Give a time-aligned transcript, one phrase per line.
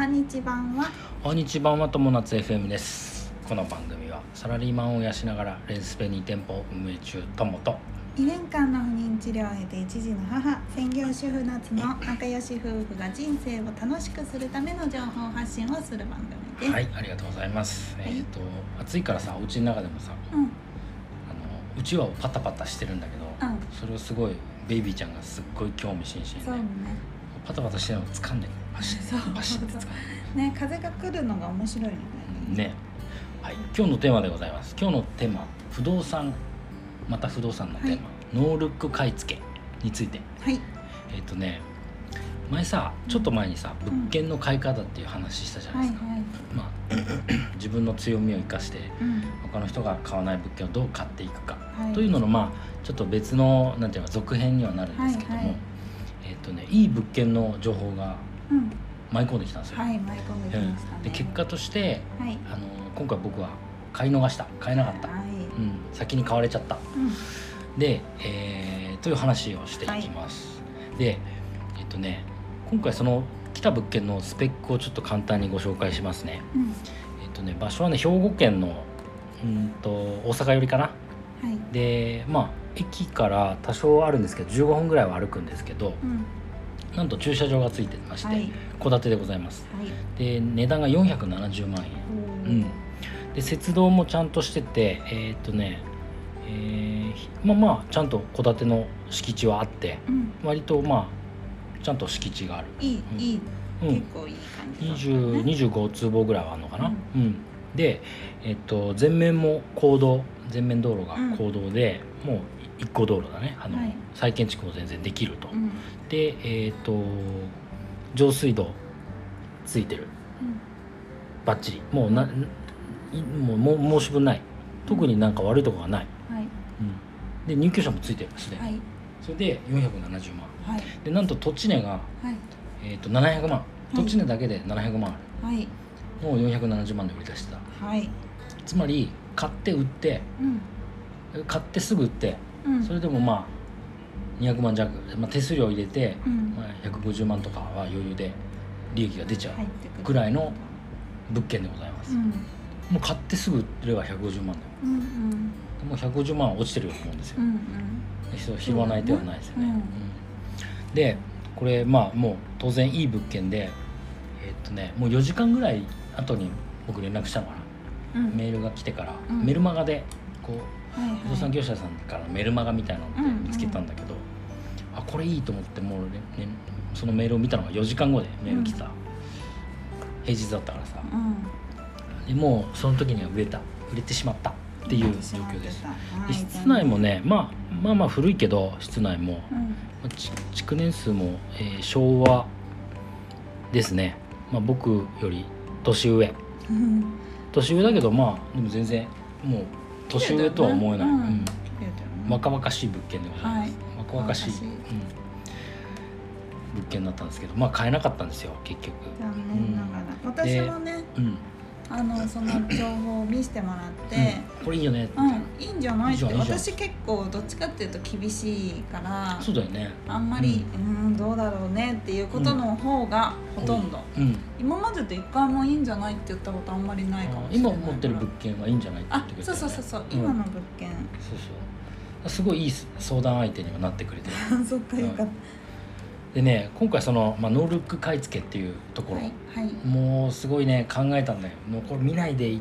[0.00, 0.90] はにち版は。
[1.22, 3.30] おはにち版は友達 FM です。
[3.46, 7.76] この番組はサラリーマンを養しながらレンスペに店舗を運営中友と。
[8.16, 18.16] 2年間の不妊治療を経て一児の母専業主婦夏の 仲良し夫婦が人生を楽しくするための情報発信をする番組です、はいありがとうございます、はい。
[18.16, 18.40] えっ、と
[18.80, 20.40] 暑いからさお家の中でもさうん。
[20.40, 20.48] あの
[21.78, 23.58] うちわをパタパタしてるんだけど、うん。
[23.70, 24.32] それをすごい
[24.66, 26.62] ベイビーちゃんがすっごい興味津そうね
[27.50, 29.18] パタパタしてるのを掴んでパシそう。
[29.18, 29.86] ッパシッて掴
[30.34, 31.96] んね風が来るのが面白いよね。
[32.54, 32.74] でね。
[33.42, 33.54] はい。
[33.76, 34.76] 今日のテーマでございます。
[34.78, 36.32] 今日のテーマ不動産
[37.08, 39.40] また不動産のテーマ、ノールック買い付け
[39.82, 40.20] について。
[40.40, 40.60] はい。
[41.12, 41.60] えっ、とね
[42.52, 43.98] 前さちょっと前にさうん。
[44.02, 46.20] 物件の買い方っていう話したじゃなはいいですか、はい
[46.54, 46.70] まあ
[47.56, 49.22] 自分の強みを生かしてうん。
[49.50, 51.92] 他の人が買わない物件をどう買っていくか、はい。
[51.92, 55.54] というののまあちょっと別のなんていうか続編にはなるんですけども、はいはい。
[55.54, 55.69] え
[56.42, 58.16] っ、とねいい物件の情報が
[58.50, 58.72] うん。
[59.12, 60.96] 舞い込んできたんですよ、はい舞い込んできましたね。
[60.96, 61.02] うん。
[61.02, 62.38] で結果としてはい。
[62.52, 63.50] あの今回僕は
[63.92, 64.46] 買い逃した。
[64.60, 65.18] 買えなかった、はい。
[65.20, 66.76] うん、先に買われちゃった。
[66.76, 67.78] うん。
[67.78, 70.60] で、えーという話をしていきます、
[70.98, 71.18] で
[71.78, 72.22] えっ、とね
[72.70, 76.42] 今回その来た物件のスペックをちょっと簡単にご紹介しますね。
[76.54, 76.74] うん。
[77.22, 78.84] えっ、とね場所はね兵庫県の
[79.42, 80.84] うんと大阪寄りかな。
[80.84, 80.90] は
[81.50, 81.72] い。
[81.72, 86.24] でまあ駅から多少あるんですけど15分ぐらいは歩くんですけどうん。
[86.96, 88.50] なんと駐車場がついてましてはい。
[88.80, 89.66] 戸、建てでございます。
[89.76, 90.18] はい。
[90.18, 91.92] で値段が470万円。
[92.46, 92.62] うん。
[92.62, 92.68] で
[93.36, 95.80] 雪道もちゃんとしててえーっとね
[96.46, 100.32] えーひまあまあちゃんと戸建ての敷地はあってうん。
[100.42, 101.08] 割とま
[101.80, 102.66] あちゃんと敷地がある。
[102.80, 103.20] いいうん。
[103.20, 103.40] いい
[103.82, 103.94] うん。
[103.94, 106.92] 結構いい感じだった20ね25坪ぐらいはあるのかな。
[107.14, 107.36] うん、
[107.74, 108.00] で
[108.42, 112.38] えっと前面も公道前面道路が公道で、もう
[112.78, 113.56] 一個道路だね。
[113.60, 113.94] あの、はい。
[114.14, 115.70] 再建築も全然できると、うん。
[116.08, 117.02] でえっと
[118.14, 118.70] 上水道
[119.64, 120.06] ついてる。
[120.42, 120.60] うん。
[121.44, 121.82] バッチリ。
[121.92, 122.28] もうな、
[123.12, 124.40] いもう申し分ない。
[124.86, 126.42] 特になんか悪いとこがない、はい。
[126.42, 128.80] うん、で入居者もついてるしね、はい。
[129.22, 130.48] それで470万。
[130.66, 130.82] はい。
[131.04, 132.34] でなんと土地値が、はい。
[132.84, 133.64] えー、と700万。
[133.92, 133.96] い。
[133.96, 135.66] 土地値だけで700万あはい
[136.22, 137.86] を470万で売り出してた。
[137.86, 138.08] はい。
[138.66, 140.20] つまり買って売って
[141.34, 141.44] うん。
[141.44, 142.36] 買ってすぐ売って
[142.66, 142.82] うん。
[142.82, 143.46] それでもま
[144.40, 146.54] あ200万弱、まあ、手数料入れて、うん。
[146.56, 148.32] まあ、150万とかは余裕で
[148.94, 149.54] 利益が出ちゃう
[150.02, 150.52] ぐらいの
[151.30, 152.20] 物件でございます、うん。
[152.90, 154.56] もう買ってすぐ売れば150万だよ。
[154.84, 155.88] うんうん。
[155.88, 157.36] もう150万は落ちてると思うんですよ。
[157.38, 157.60] う、ん
[158.36, 159.70] 人拾わない手はないですよね、うん。
[159.72, 159.82] うん。
[160.94, 161.16] で
[161.56, 163.70] これまあもう当然いい物件で
[164.42, 165.82] えーっとねもう4時間ぐらい
[166.16, 166.50] 後に
[166.86, 167.52] 僕連絡したのか
[168.14, 168.26] な、うん。
[168.30, 169.44] うんメールが来てから、うん。
[169.44, 170.02] メルマガで
[170.42, 170.54] こ
[170.96, 171.18] うはいはい。
[171.20, 173.42] 不動産業者さんからのメルマガみたいなのうんうん。
[173.44, 174.14] で見つけたんだけど、
[174.96, 176.48] あこれいいと思ってもう、ねね
[176.94, 178.90] そのメールを見たのが4時間後でメール来た、
[180.24, 180.96] 平日だったからさ。
[182.26, 182.34] うん。
[182.34, 183.60] でもうその時には売れた。
[183.92, 184.52] 売れてしまったっ
[184.88, 185.92] ていう状況です、は
[186.24, 186.28] い。
[186.28, 189.40] で室内もね、まあ、まあまあ古いけど室内も。
[189.50, 189.58] うん。
[189.58, 189.74] ま
[190.04, 192.46] あち築年数も、えー昭和
[193.72, 194.16] ですね、
[194.52, 195.44] まあ、僕より
[195.82, 196.34] 年上。
[196.68, 197.04] うん。
[197.52, 199.06] 年上だけどまあでも全然
[199.42, 199.64] もう
[200.08, 201.44] 年上とは思えない、うん。
[202.28, 203.72] 若々しい物件でございます、はい。
[203.98, 204.50] 若々しい。
[204.50, 204.70] うん、
[206.74, 208.94] 物件だったんですけどまあ買えなかったんですよ結局。
[209.18, 210.04] 残念ながら。
[210.24, 211.38] 私もねうん、
[211.92, 214.16] あのその情報を見せてもらって
[214.60, 214.64] うん。
[214.64, 215.08] これいいよね。
[215.16, 216.24] うん、いいんじゃないって。
[216.24, 219.90] 私結構どっちかっていうと厳しいからそうだよね。
[220.06, 221.16] あんまりうん。
[221.16, 224.38] どうだろうねっていうことの方がほとんど、うん。
[224.58, 227.72] 今までで一回もいいんじゃないって言ったことあんまりないかもしれない。
[227.72, 229.60] 今持ってる物件はいいんじゃないって言あってくれたよね。
[229.60, 230.20] そうそうそうそう、ん。
[230.20, 230.88] 今の物件。
[230.88, 231.38] そう
[232.22, 232.30] そう。
[232.30, 234.36] すごいいい相談相手にはなってくれてる。
[234.64, 235.26] そっかよかっ
[236.34, 241.54] でね今回その、まあ、ノールック買い付けっていうとこたろ、はいはい、もうすごいね考えたんだよ。
[241.68, 242.60] もうこれ見ないでい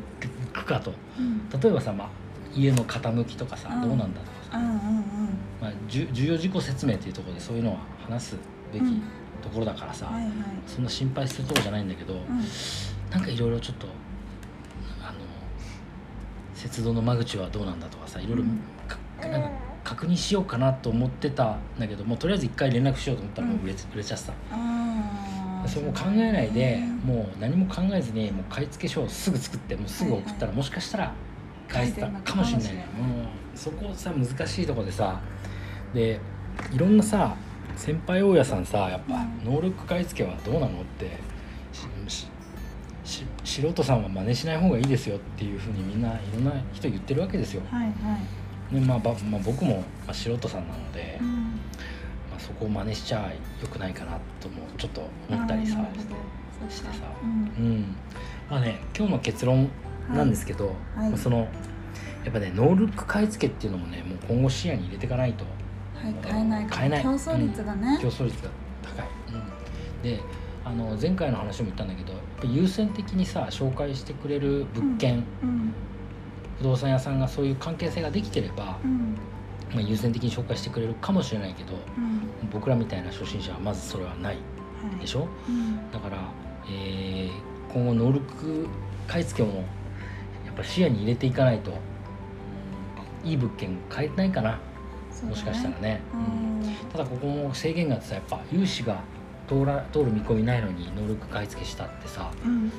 [0.54, 0.94] くかと。
[1.20, 2.10] うん、例えばさ、まあ、
[2.56, 3.82] 家の傾きとかさ、うん。
[3.82, 4.78] どうなんだとかさ、うんうん
[5.62, 8.38] まあ、じゅ重要事項説明っていうところでそういうのは話す
[8.74, 9.02] べきうん。
[9.42, 10.34] ところだからさ、うんはいはい。
[10.66, 12.22] そんな心配するところじゃないんだけど、うん。
[13.12, 13.88] なんかいろいろちょっと
[15.02, 15.20] あの
[16.62, 18.60] 雪道の間口はどうなんだとかさいろいろうん。
[18.88, 19.50] かなんか
[19.90, 24.34] 確認しようかなと思ってたんだけどもうとりあえず一回連絡しようと思ったらもう売れ,、売れちゃってた
[25.68, 31.14] それも考えないでねもう何も考えずにもう買い付け書をすぐ作ってもうすぐ送ったらもしかしたら
[31.68, 33.56] 返せたかもしれない返せるのかもしれうん。
[33.56, 35.20] そこさ難しいとこでさ
[35.96, 36.20] で
[36.72, 37.36] いろんなさ
[37.76, 39.54] 先輩大家さんさやっぱうん。
[39.54, 40.70] ノールック買い付けはどうなのっ
[41.00, 41.18] て
[43.44, 47.64] 素人さんは真似しない方がいいですよっていうふうにみんないろんな人言ってるわけですよ。
[47.72, 47.94] はいはい、
[48.72, 51.28] でまあばまあ、僕も、まあ、素人さんなので、うん。
[52.30, 53.32] まあ、そこを真似しちゃ
[53.62, 55.78] よくないかなともちょっと思ったりさ
[56.70, 57.06] してさ。
[57.24, 57.66] うん。
[57.66, 57.96] うん。
[58.50, 59.70] まあね今日の結論
[60.10, 61.10] なんですけど、はい。
[61.10, 61.48] まあその
[62.24, 65.46] やっぱねノールック買い付けっていうのもねもう今後視野に入れていかないと。
[65.96, 67.04] はい買えない買えない。
[67.04, 68.50] 競争率がね、競争率が
[68.84, 70.22] 高い、うん、で
[70.64, 72.14] あの前回の話も言ったんだけど
[72.48, 75.69] 優先的にさ紹介してくれる物件、うん
[76.60, 79.18] 不動産屋さんがそういう関係性ができてれば、うん。
[79.74, 82.50] まあ、優先的に紹介してくれるかもしれないけどうん。
[82.52, 85.00] 僕らみたいな初心者はまずそれはないはい。
[85.00, 85.28] でしょ？
[85.48, 85.92] うん。
[85.92, 86.18] だから、
[86.70, 88.68] えー今後ノールック
[89.08, 91.72] 買い付けもやっぱ視野に入れていかないと
[93.24, 94.54] いい物件買えないかな。
[94.54, 94.58] ね。
[95.30, 96.68] もしかしたらね、うん。
[96.68, 96.76] うん。
[96.92, 99.04] ただここも制限があってさやっぱ融資が
[99.48, 102.32] 通ら通る見込みないのにノールック買い付けしたってさ。
[102.44, 102.72] うん。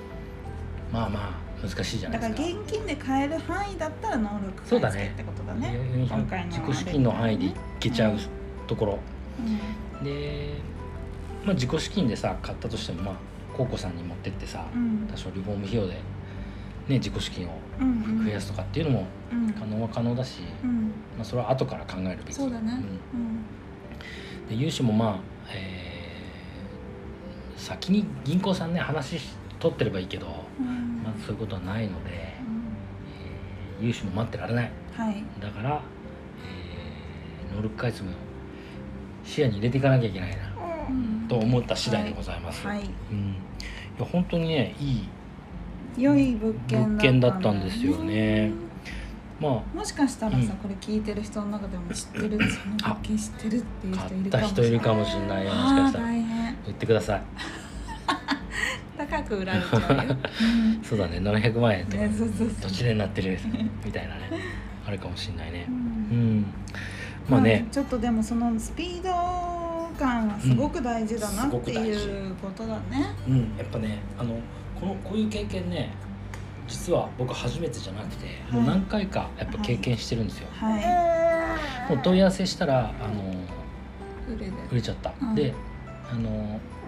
[0.92, 2.48] まあまあ難しいじゃなだいですか。
[2.48, 5.68] から現金で買える範囲だったらノールックそうだね買いってことだね。
[5.94, 8.16] 400今回の自己資金の範囲でいけちゃう
[8.66, 8.98] ところ、
[10.00, 10.54] うで、
[11.44, 13.14] まあ、自己資金でさ買ったとしてもまあ
[13.56, 15.08] コウコさんに持ってってさ、ん。
[15.10, 16.00] 多少リフォーム費用で、ね、
[16.88, 18.24] 自己資金をうんうん。
[18.24, 19.52] 増やすとかっていうのもうん。
[19.52, 20.92] 可能は可能だし、うん。
[21.16, 22.34] まあ、それは後から考えるべき。
[22.34, 22.80] そうだね
[23.12, 24.48] うん。
[24.48, 25.18] で融資もまあ、
[25.52, 25.90] えー
[27.60, 29.28] 先に銀行さんね話し
[29.60, 30.26] 取ってればいいけど、
[31.04, 32.14] まずそういうことはないので、うん。
[33.80, 34.70] えー融資も待ってられない。
[34.94, 35.24] はい。
[35.40, 35.80] だから、
[37.50, 38.10] えーノルック開発も
[39.24, 40.36] 視野に入れていかなきゃいけないな
[40.88, 41.28] うん。
[41.28, 42.78] と思った次第でございます、はい。
[42.78, 42.90] うん、い
[43.98, 45.08] や本当にねいい
[45.98, 48.52] 良い物件物件だったんですよね。
[49.40, 50.48] まあもしかしたらさ、うん。
[50.48, 54.64] これ聞いてる人の中でも知ってるその物件知ってるっていう買人いるったかもしれない。
[54.64, 55.52] 人いるかもしれないよ。
[55.52, 56.06] もしかしたら。
[56.06, 57.22] 言ってください
[59.10, 60.44] 高く売られちゃうよ、う
[60.80, 62.02] んそうだね700万円とか。
[62.02, 62.70] ねそうそうそう。
[62.70, 63.38] どちらになってる？
[63.84, 64.30] みたいなね。
[64.86, 65.66] あるかもしれないね。
[65.68, 66.38] ううん。
[66.40, 66.46] ん
[67.28, 69.10] まあね、ちょっとでもそのスピード
[69.98, 73.14] 感はすごく大事だなうんっていうことだね。
[73.28, 74.34] うん、やっぱねあの
[74.80, 75.90] このこういう経験ね
[76.66, 78.60] 実は僕初めてじゃなくて、はい。
[78.60, 81.56] もう何回かやっぱ経験してるんですよ、は
[81.88, 83.36] もう問い合わせしたらあのい。
[84.70, 85.34] 売れちゃった、うん。
[85.34, 85.54] で
[86.10, 86.79] あの、えー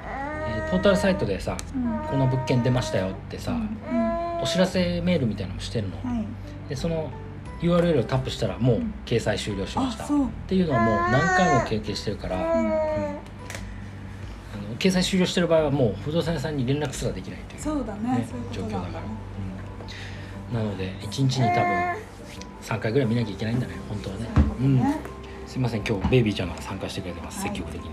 [0.73, 2.09] ポータルサイトでさうん。
[2.09, 3.59] この物件出ましたよってさ、うん。
[3.59, 6.27] うんお知らせメールみたいなのもしてるの、はい。
[6.69, 7.13] でその
[7.61, 8.95] URL をタップしたらもううん。
[9.05, 10.29] 掲載終了しました、っあそう。
[10.49, 12.73] ていうのはもう何回も経験してるから、うん。
[14.79, 17.61] 掲載終了してる場合はもう不動産屋さんに連絡すらできないという。
[17.61, 18.19] そうだね。
[18.19, 19.03] ねそういう状況だから。
[20.59, 21.97] うん、なので1日に多分
[22.63, 24.29] 3回ぐらい見なきゃいけないんだね本当はね。
[24.35, 24.97] そういうことね。
[25.47, 27.49] すいません今日ベイビーちゃんが参加してくれてます、はい。
[27.51, 27.91] 積極的に。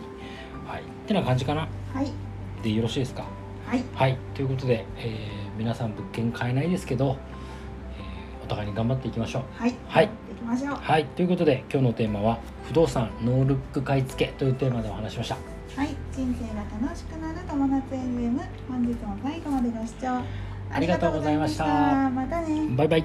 [0.66, 0.82] はい。
[0.82, 1.68] ってな感じかな。
[1.94, 2.29] はい。
[2.64, 3.24] でよろしいですか？
[3.68, 3.84] はい。
[3.96, 7.18] はいということで、えー皆さん物件買えないですけど、
[7.98, 9.76] えーお互いに頑張っていきましょうはい。
[9.88, 10.76] はい行きましょう。
[10.76, 15.36] はいということで今日のテーマは不動産ノールック買い付けというテーマでお話ししました
[15.76, 15.90] はい。
[16.14, 18.40] 人生が楽しくなる友達 FM。
[18.68, 20.22] 本日も最後までご視聴
[20.72, 22.76] ありがとうございましたありがとうございましたまたね。
[22.78, 23.04] バイバイ